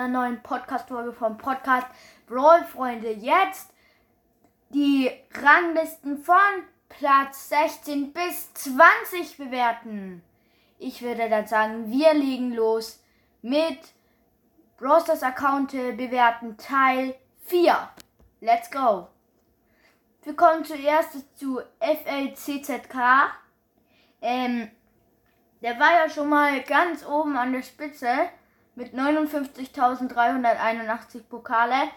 einer 0.00 0.08
neuen 0.08 0.42
Podcast-Folge 0.42 1.12
vom 1.12 1.36
Podcast 1.36 1.86
Brawl 2.26 2.64
Freunde. 2.64 3.12
Jetzt 3.12 3.70
die 4.70 5.10
Ranglisten 5.34 6.24
von 6.24 6.36
Platz 6.88 7.50
16 7.50 8.14
bis 8.14 8.54
20 8.54 9.36
bewerten. 9.36 10.22
Ich 10.78 11.02
würde 11.02 11.28
dann 11.28 11.46
sagen, 11.46 11.90
wir 11.90 12.14
legen 12.14 12.54
los 12.54 13.02
mit 13.42 13.78
Brosters 14.78 15.22
Account 15.22 15.72
bewerten 15.72 16.56
Teil 16.56 17.14
4. 17.44 17.90
Let's 18.40 18.70
go. 18.70 19.08
Wir 20.22 20.34
kommen 20.34 20.64
zuerst 20.64 21.38
zu 21.38 21.60
FLCZK. 21.78 23.34
Ähm, 24.22 24.70
der 25.60 25.78
war 25.78 25.92
ja 25.92 26.08
schon 26.08 26.30
mal 26.30 26.62
ganz 26.62 27.04
oben 27.04 27.36
an 27.36 27.52
der 27.52 27.62
Spitze 27.62 28.30
mit 28.80 28.92
59.381 28.94 31.22
Pokale. 31.28 31.90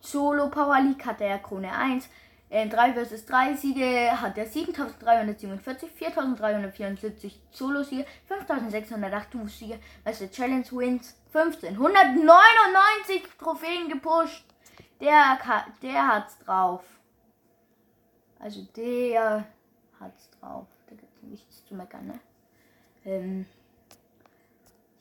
Solo 0.00 0.48
Power 0.50 0.80
League 0.80 1.04
hat 1.04 1.20
er 1.20 1.38
Krone 1.38 1.72
1. 1.72 2.08
In 2.54 2.70
3 2.70 2.92
vs 2.92 3.26
3 3.26 3.56
Siege 3.56 4.12
hat 4.20 4.38
er 4.38 4.46
7347, 4.46 5.90
4374 5.90 7.40
Solo-Siege, 7.50 8.06
5608 8.28 9.34
Duo-Siege, 9.34 9.80
also 10.04 10.28
Challenge 10.28 10.64
Wins 10.70 11.16
15. 11.32 11.70
199 11.70 13.24
Trophäen 13.40 13.88
gepusht. 13.88 14.44
Der, 15.00 15.36
der 15.82 16.06
hat's 16.06 16.38
drauf. 16.38 16.84
Also 18.38 18.62
der 18.76 19.46
hat's 19.98 20.30
drauf. 20.38 20.68
Da 20.86 20.94
gibt's 20.94 21.22
nichts 21.22 21.66
zu 21.66 21.74
meckern, 21.74 22.06
ne? 22.06 22.20
Ähm, 23.04 23.46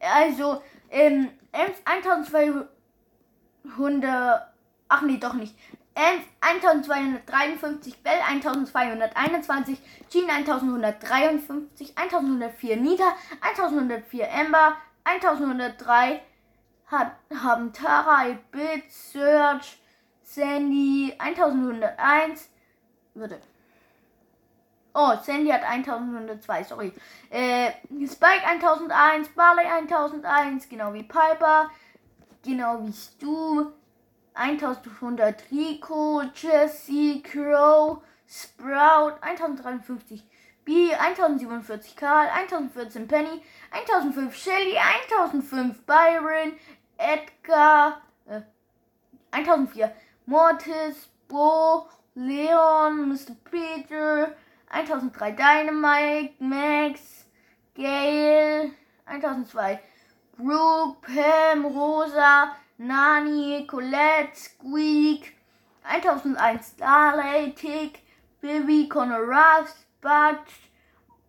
Also, 0.02 0.62
ähm, 0.90 1.30
Ems 1.52 1.76
1200. 1.84 4.48
Ach 4.88 5.02
nee, 5.02 5.18
doch 5.18 5.34
nicht. 5.34 5.54
Ems 5.94 6.24
1253, 6.40 8.02
Bell 8.02 8.18
1221, 8.26 9.78
Jean 10.08 10.30
1153, 10.30 11.98
1104 11.98 12.76
Nita, 12.78 13.14
1104 13.42 14.26
Ember, 14.28 14.76
1103 15.04 16.22
hat, 16.86 17.12
haben 17.34 17.74
Tara, 17.74 18.38
Bit, 18.50 18.90
Search, 18.90 19.76
Sandy 20.22 21.14
1101. 21.18 22.48
Würde. 23.14 23.42
Oh, 24.94 25.14
Sandy 25.22 25.50
hat 25.50 25.62
1102, 25.62 26.64
sorry. 26.64 26.92
Äh, 27.30 27.72
Spike 28.06 28.44
1001, 28.44 29.30
Barley 29.34 29.64
1001, 29.64 30.68
genau 30.68 30.92
wie 30.92 31.02
Piper, 31.02 31.70
genau 32.44 32.82
wie 32.82 32.92
Stu, 32.92 33.72
1100 34.34 35.50
Rico, 35.50 36.22
Jesse, 36.34 37.22
Crow, 37.22 38.02
Sprout, 38.26 39.14
1053 39.22 40.22
B, 40.64 40.94
1047 40.94 41.96
Karl, 41.96 42.28
1014 42.28 43.08
Penny, 43.08 43.42
1005 43.72 44.34
Shelly, 44.34 44.76
1005 44.76 45.84
Byron, 45.86 46.52
Edgar, 46.98 48.02
äh, 48.26 48.42
1004 49.32 49.92
Mortis, 50.26 51.08
Bo, 51.28 51.88
Leon, 52.14 53.08
Mr. 53.08 53.34
Peter, 53.50 54.36
1003 54.72 55.32
Dynamite, 55.32 56.34
Max, 56.40 57.26
Gail, 57.74 58.70
1002 59.06 59.78
Brooke, 60.38 61.02
Pam, 61.06 61.66
Rosa, 61.66 62.56
Nani, 62.78 63.66
Colette, 63.66 64.34
Squeak, 64.34 65.36
1001 65.84 66.62
Starlight, 66.64 67.56
Tick, 67.56 68.00
Bibi, 68.40 68.88
Connor 68.88 69.26
Ruffs, 69.26 69.84
Butch, 70.00 70.70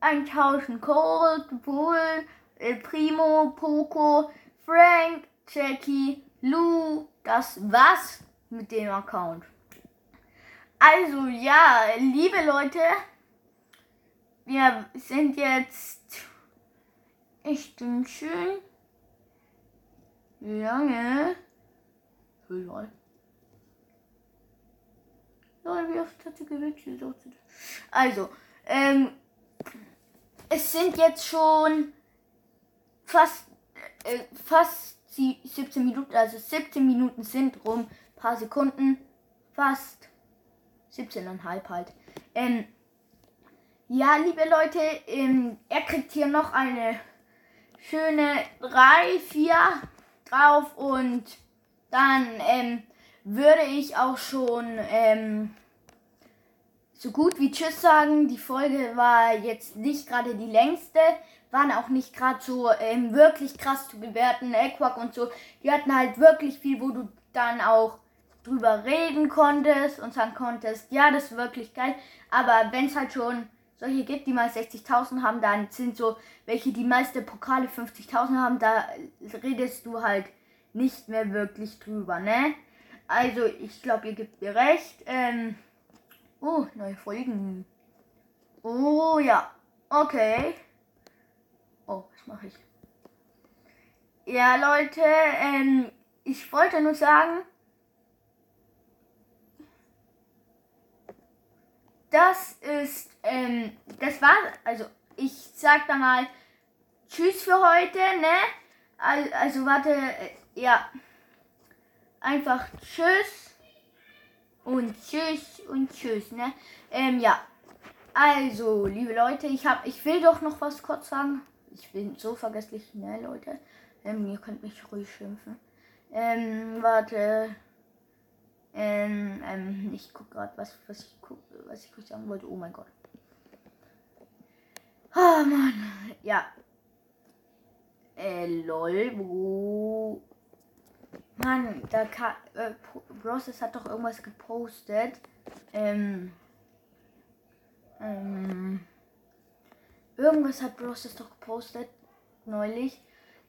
1000 0.01 0.81
Cold, 0.81 1.61
Bull, 1.63 2.23
El 2.59 2.75
Primo, 2.77 3.51
Poco, 3.51 4.31
Frank, 4.65 5.27
Jackie, 5.47 6.23
Lou, 6.41 7.07
das 7.23 7.59
was 7.61 8.23
mit 8.49 8.71
dem 8.71 8.89
Account. 8.89 9.43
Also 10.79 11.27
ja, 11.27 11.95
liebe 11.97 12.43
Leute, 12.45 12.81
wir 14.45 14.89
sind 14.95 15.37
jetzt 15.37 16.01
echt 17.43 17.79
schön 17.79 18.59
lange. 20.39 21.35
Lol. 22.49 22.91
Lol, 25.63 25.93
wie 25.93 25.99
oft 25.99 26.25
hat 26.25 26.37
sie 26.37 26.45
gewechselt? 26.45 27.01
Also, 27.89 28.29
ähm, 28.65 29.11
es 30.49 30.71
sind 30.71 30.97
jetzt 30.97 31.25
schon 31.25 31.93
fast, 33.05 33.45
äh, 34.03 34.19
fast 34.43 34.97
17 35.15 35.85
Minuten, 35.85 36.13
also 36.15 36.37
17 36.37 36.85
Minuten 36.85 37.23
sind 37.23 37.63
rum, 37.65 37.87
paar 38.15 38.35
Sekunden, 38.35 38.97
fast 39.53 40.09
17,5 40.91 41.69
halt. 41.69 41.93
Ähm, 42.35 42.67
ja, 43.93 44.15
liebe 44.15 44.41
Leute, 44.49 44.79
ähm, 45.05 45.57
er 45.69 45.81
kriegt 45.81 46.13
hier 46.13 46.25
noch 46.25 46.51
eine 46.51 46.99
schöne 47.77 48.37
3, 48.59 49.19
4 49.19 49.53
drauf 50.25 50.75
und 50.77 51.23
dann 51.91 52.27
ähm, 52.49 52.81
würde 53.23 53.61
ich 53.69 53.95
auch 53.95 54.17
schon 54.17 54.65
ähm, 54.89 55.53
so 56.95 57.11
gut 57.11 57.39
wie 57.39 57.51
Tschüss 57.51 57.81
sagen. 57.81 58.27
Die 58.27 58.39
Folge 58.39 58.97
war 58.97 59.35
jetzt 59.35 59.75
nicht 59.75 60.07
gerade 60.07 60.33
die 60.33 60.51
längste, 60.51 60.99
waren 61.51 61.71
auch 61.71 61.89
nicht 61.89 62.15
gerade 62.15 62.41
so 62.41 62.71
ähm, 62.71 63.13
wirklich 63.13 63.59
krass 63.59 63.89
zu 63.89 63.99
bewerten. 63.99 64.55
Equack 64.55 64.97
und 64.97 65.13
so, 65.13 65.29
die 65.61 65.69
hatten 65.69 65.95
halt 65.95 66.17
wirklich 66.17 66.57
viel, 66.57 66.81
wo 66.81 66.89
du 66.89 67.09
dann 67.31 67.61
auch 67.61 67.99
drüber 68.43 68.85
reden 68.85 69.29
konntest 69.29 69.99
und 69.99 70.15
sagen 70.15 70.33
konntest, 70.33 70.91
ja, 70.91 71.11
das 71.11 71.25
ist 71.25 71.37
wirklich 71.37 71.75
geil. 71.75 71.93
Aber 72.31 72.71
wenn 72.71 72.87
es 72.87 72.95
halt 72.95 73.13
schon 73.13 73.47
solche 73.77 74.03
gibt, 74.03 74.27
die 74.27 74.33
mal 74.33 74.49
60.000 74.49 75.21
haben, 75.21 75.41
dann 75.41 75.67
sind 75.69 75.97
so 75.97 76.17
welche, 76.45 76.71
die 76.71 76.83
meiste 76.83 77.21
Pokale 77.21 77.67
50.000 77.67 78.37
haben, 78.37 78.59
da 78.59 78.85
redest 79.41 79.85
du 79.85 80.01
halt 80.01 80.25
nicht 80.73 81.09
mehr 81.09 81.31
wirklich 81.31 81.79
drüber, 81.79 82.19
ne? 82.19 82.53
Also, 83.07 83.45
ich 83.45 83.81
glaube, 83.81 84.07
ihr 84.07 84.13
gebt 84.13 84.41
mir 84.41 84.55
recht. 84.55 85.03
Ähm, 85.05 85.55
oh, 86.41 86.65
neue 86.73 86.95
Folgen. 86.95 87.65
Oh 88.63 89.19
ja, 89.19 89.51
okay. 89.89 90.55
Oh, 91.85 92.05
was 92.11 92.27
mache 92.27 92.47
ich? 92.47 92.53
Ja, 94.25 94.55
Leute, 94.55 95.01
ähm, 95.01 95.91
ich 96.23 96.51
wollte 96.53 96.81
nur 96.81 96.95
sagen, 96.95 97.41
das 102.13 102.57
ist, 102.61 103.09
ähm, 103.23 103.75
das 103.99 104.21
war, 104.21 104.35
also 104.63 104.85
ich 105.15 105.33
sag 105.55 105.87
da 105.87 105.95
mal 105.95 106.27
Tschüss 107.09 107.43
für 107.43 107.55
heute, 107.55 107.97
ne? 107.97 108.37
Also, 108.97 109.65
warte, 109.65 109.89
äh, 109.89 110.29
ja. 110.53 110.89
Einfach 112.21 112.67
Tschüss 112.81 113.55
und 114.63 114.95
Tschüss 115.03 115.59
und 115.67 115.91
Tschüss, 115.91 116.31
ne? 116.31 116.53
Ähm, 116.91 117.19
ja. 117.19 117.41
Also, 118.13 118.85
liebe 118.85 119.13
Leute, 119.13 119.47
ich 119.47 119.65
hab, 119.65 119.85
ich 119.87 120.05
will 120.05 120.21
doch 120.21 120.41
noch 120.41 120.61
was 120.61 120.83
kurz 120.83 121.09
sagen. 121.09 121.41
Ich 121.71 121.91
bin 121.91 122.15
so 122.17 122.35
vergesslich, 122.35 122.93
ne, 122.93 123.19
Leute? 123.21 123.57
Ähm, 124.05 124.31
ihr 124.31 124.37
könnt 124.37 124.61
mich 124.61 124.79
ruhig 124.91 125.09
schimpfen. 125.15 125.59
Ähm, 126.11 126.77
warte. 126.81 127.55
Ähm, 128.73 129.41
ähm, 129.45 129.91
ich 129.93 130.11
guck 130.13 130.31
gerade, 130.31 130.51
was, 130.55 130.77
was 130.87 130.99
ich 131.01 131.15
guck, 131.21 131.37
was 131.67 131.85
ich 131.85 132.07
sagen 132.07 132.27
wollte. 132.27 132.49
Oh 132.49 132.55
mein 132.55 132.73
Gott. 132.73 132.87
Oh 135.15 135.43
Mann. 135.45 135.73
Ja. 136.23 136.45
Äh, 138.15 138.47
lol, 138.63 139.11
wo. 139.15 140.21
Mann, 141.37 141.83
da 141.91 142.05
kann. 142.05 142.35
Äh, 142.55 142.71
Process 143.21 143.61
hat 143.61 143.75
doch 143.75 143.85
irgendwas 143.85 144.23
gepostet. 144.23 145.19
Ähm. 145.71 146.31
Ähm. 147.99 148.87
Irgendwas 150.17 150.61
hat 150.63 150.77
Process 150.77 151.15
doch 151.15 151.29
gepostet. 151.29 151.89
Neulich. 152.45 152.99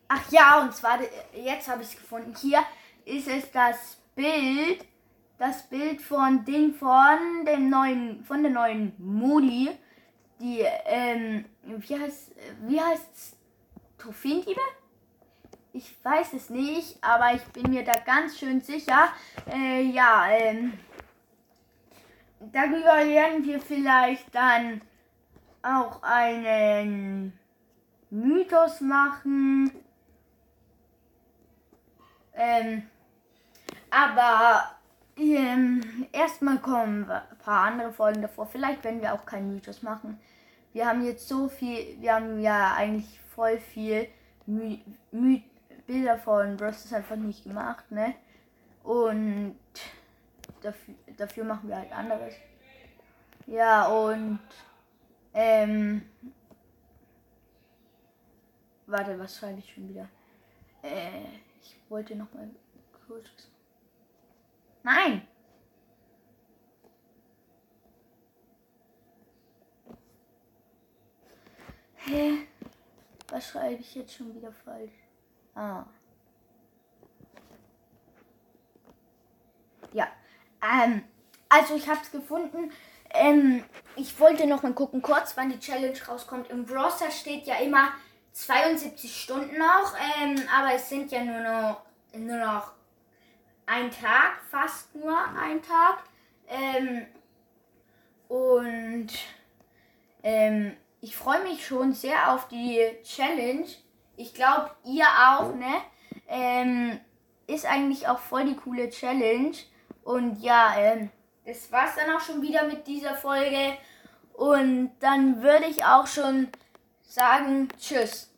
Ach 0.08 0.30
ja, 0.30 0.62
und 0.62 0.74
zwar, 0.74 0.98
jetzt 1.32 1.66
habe 1.68 1.82
ich 1.82 1.88
es 1.94 1.96
gefunden. 1.96 2.34
Hier 2.36 2.62
ist 3.06 3.26
es 3.26 3.50
das 3.50 3.96
Bild 4.14 4.84
das 5.38 5.68
Bild 5.68 6.00
von 6.00 6.44
Ding 6.44 6.74
von 6.74 7.44
dem 7.46 7.68
neuen, 7.68 8.24
von 8.24 8.42
der 8.42 8.52
neuen 8.52 8.92
Modi, 8.98 9.70
die, 10.40 10.60
ähm, 10.86 11.44
wie 11.62 11.98
heißt, 11.98 12.32
wie 12.62 12.80
heißt's? 12.80 13.36
Trophäendiebe? 13.98 14.60
Ich 15.72 15.96
weiß 16.04 16.34
es 16.34 16.50
nicht, 16.50 17.02
aber 17.02 17.34
ich 17.34 17.42
bin 17.46 17.70
mir 17.70 17.84
da 17.84 17.92
ganz 18.04 18.38
schön 18.38 18.60
sicher. 18.60 19.08
Äh, 19.50 19.82
ja, 19.82 20.28
ähm, 20.28 20.74
darüber 22.52 23.04
werden 23.06 23.44
wir 23.44 23.60
vielleicht 23.60 24.34
dann 24.34 24.82
auch 25.62 26.02
einen 26.02 27.32
Mythos 28.10 28.80
machen. 28.80 29.72
Ähm, 32.34 32.88
aber 33.90 34.73
ähm, 35.16 36.06
erstmal 36.12 36.58
kommen 36.58 37.10
ein 37.10 37.38
paar 37.38 37.66
andere 37.66 37.92
Folgen 37.92 38.22
davor. 38.22 38.46
Vielleicht 38.46 38.82
werden 38.84 39.00
wir 39.00 39.14
auch 39.14 39.24
keinen 39.24 39.52
Mythos 39.52 39.82
machen. 39.82 40.18
Wir 40.72 40.86
haben 40.86 41.04
jetzt 41.04 41.28
so 41.28 41.48
viel, 41.48 42.00
wir 42.00 42.14
haben 42.14 42.40
ja 42.40 42.74
eigentlich 42.74 43.20
voll 43.34 43.58
viel 43.58 44.08
My 44.46 44.82
My 45.12 45.42
Bilder 45.86 46.18
von 46.18 46.56
Bros 46.56 46.92
einfach 46.92 47.16
nicht 47.16 47.44
gemacht, 47.44 47.90
ne? 47.90 48.14
Und 48.82 49.56
dafür, 50.62 50.94
dafür 51.16 51.44
machen 51.44 51.68
wir 51.68 51.76
halt 51.76 51.92
anderes. 51.92 52.34
Ja, 53.46 53.86
und 53.86 54.40
ähm, 55.34 56.02
warte, 58.86 59.18
was 59.18 59.36
schreibe 59.36 59.58
ich 59.58 59.72
schon 59.72 59.88
wieder? 59.88 60.08
Äh, 60.82 61.24
ich 61.60 61.76
wollte 61.88 62.16
noch 62.16 62.32
mal 62.32 62.48
kurz. 63.06 63.53
Nein! 64.84 65.26
Hä? 71.96 72.46
Was 73.28 73.48
schreibe 73.48 73.80
ich 73.80 73.94
jetzt 73.94 74.14
schon 74.14 74.34
wieder 74.34 74.52
falsch? 74.52 74.92
Ah. 75.54 75.84
Ja. 79.94 80.06
Ähm, 80.62 81.02
also 81.48 81.76
ich 81.76 81.88
habe 81.88 82.00
es 82.02 82.10
gefunden. 82.10 82.70
Ähm, 83.08 83.64
ich 83.96 84.20
wollte 84.20 84.46
noch 84.46 84.62
mal 84.62 84.74
gucken, 84.74 85.00
kurz, 85.00 85.34
wann 85.36 85.48
die 85.48 85.58
Challenge 85.58 85.98
rauskommt. 86.06 86.50
Im 86.50 86.66
Browser 86.66 87.10
steht 87.10 87.46
ja 87.46 87.56
immer 87.56 87.88
72 88.32 89.22
Stunden 89.22 89.56
noch, 89.56 89.94
ähm, 90.20 90.36
aber 90.54 90.74
es 90.74 90.90
sind 90.90 91.10
ja 91.10 91.24
nur 91.24 91.40
noch, 91.40 91.82
nur 92.12 92.36
noch 92.36 92.72
ein 93.66 93.90
Tag, 93.90 94.40
fast 94.50 94.94
nur 94.94 95.16
ein 95.16 95.62
Tag. 95.62 96.04
Ähm, 96.48 97.06
und 98.28 99.08
ähm, 100.22 100.76
ich 101.00 101.16
freue 101.16 101.42
mich 101.42 101.66
schon 101.66 101.92
sehr 101.92 102.32
auf 102.32 102.48
die 102.48 102.80
Challenge. 103.02 103.66
Ich 104.16 104.34
glaube, 104.34 104.70
ihr 104.84 105.04
auch, 105.04 105.54
ne? 105.54 105.82
Ähm, 106.28 107.00
ist 107.46 107.66
eigentlich 107.66 108.08
auch 108.08 108.18
voll 108.18 108.44
die 108.44 108.56
coole 108.56 108.88
Challenge. 108.88 109.54
Und 110.02 110.40
ja, 110.42 110.74
ähm, 110.78 111.10
das 111.44 111.70
war's 111.70 111.96
dann 111.96 112.14
auch 112.16 112.20
schon 112.20 112.40
wieder 112.42 112.64
mit 112.64 112.86
dieser 112.86 113.14
Folge. 113.14 113.76
Und 114.32 114.92
dann 115.00 115.42
würde 115.42 115.66
ich 115.66 115.84
auch 115.84 116.06
schon 116.06 116.48
sagen, 117.02 117.68
tschüss. 117.78 118.30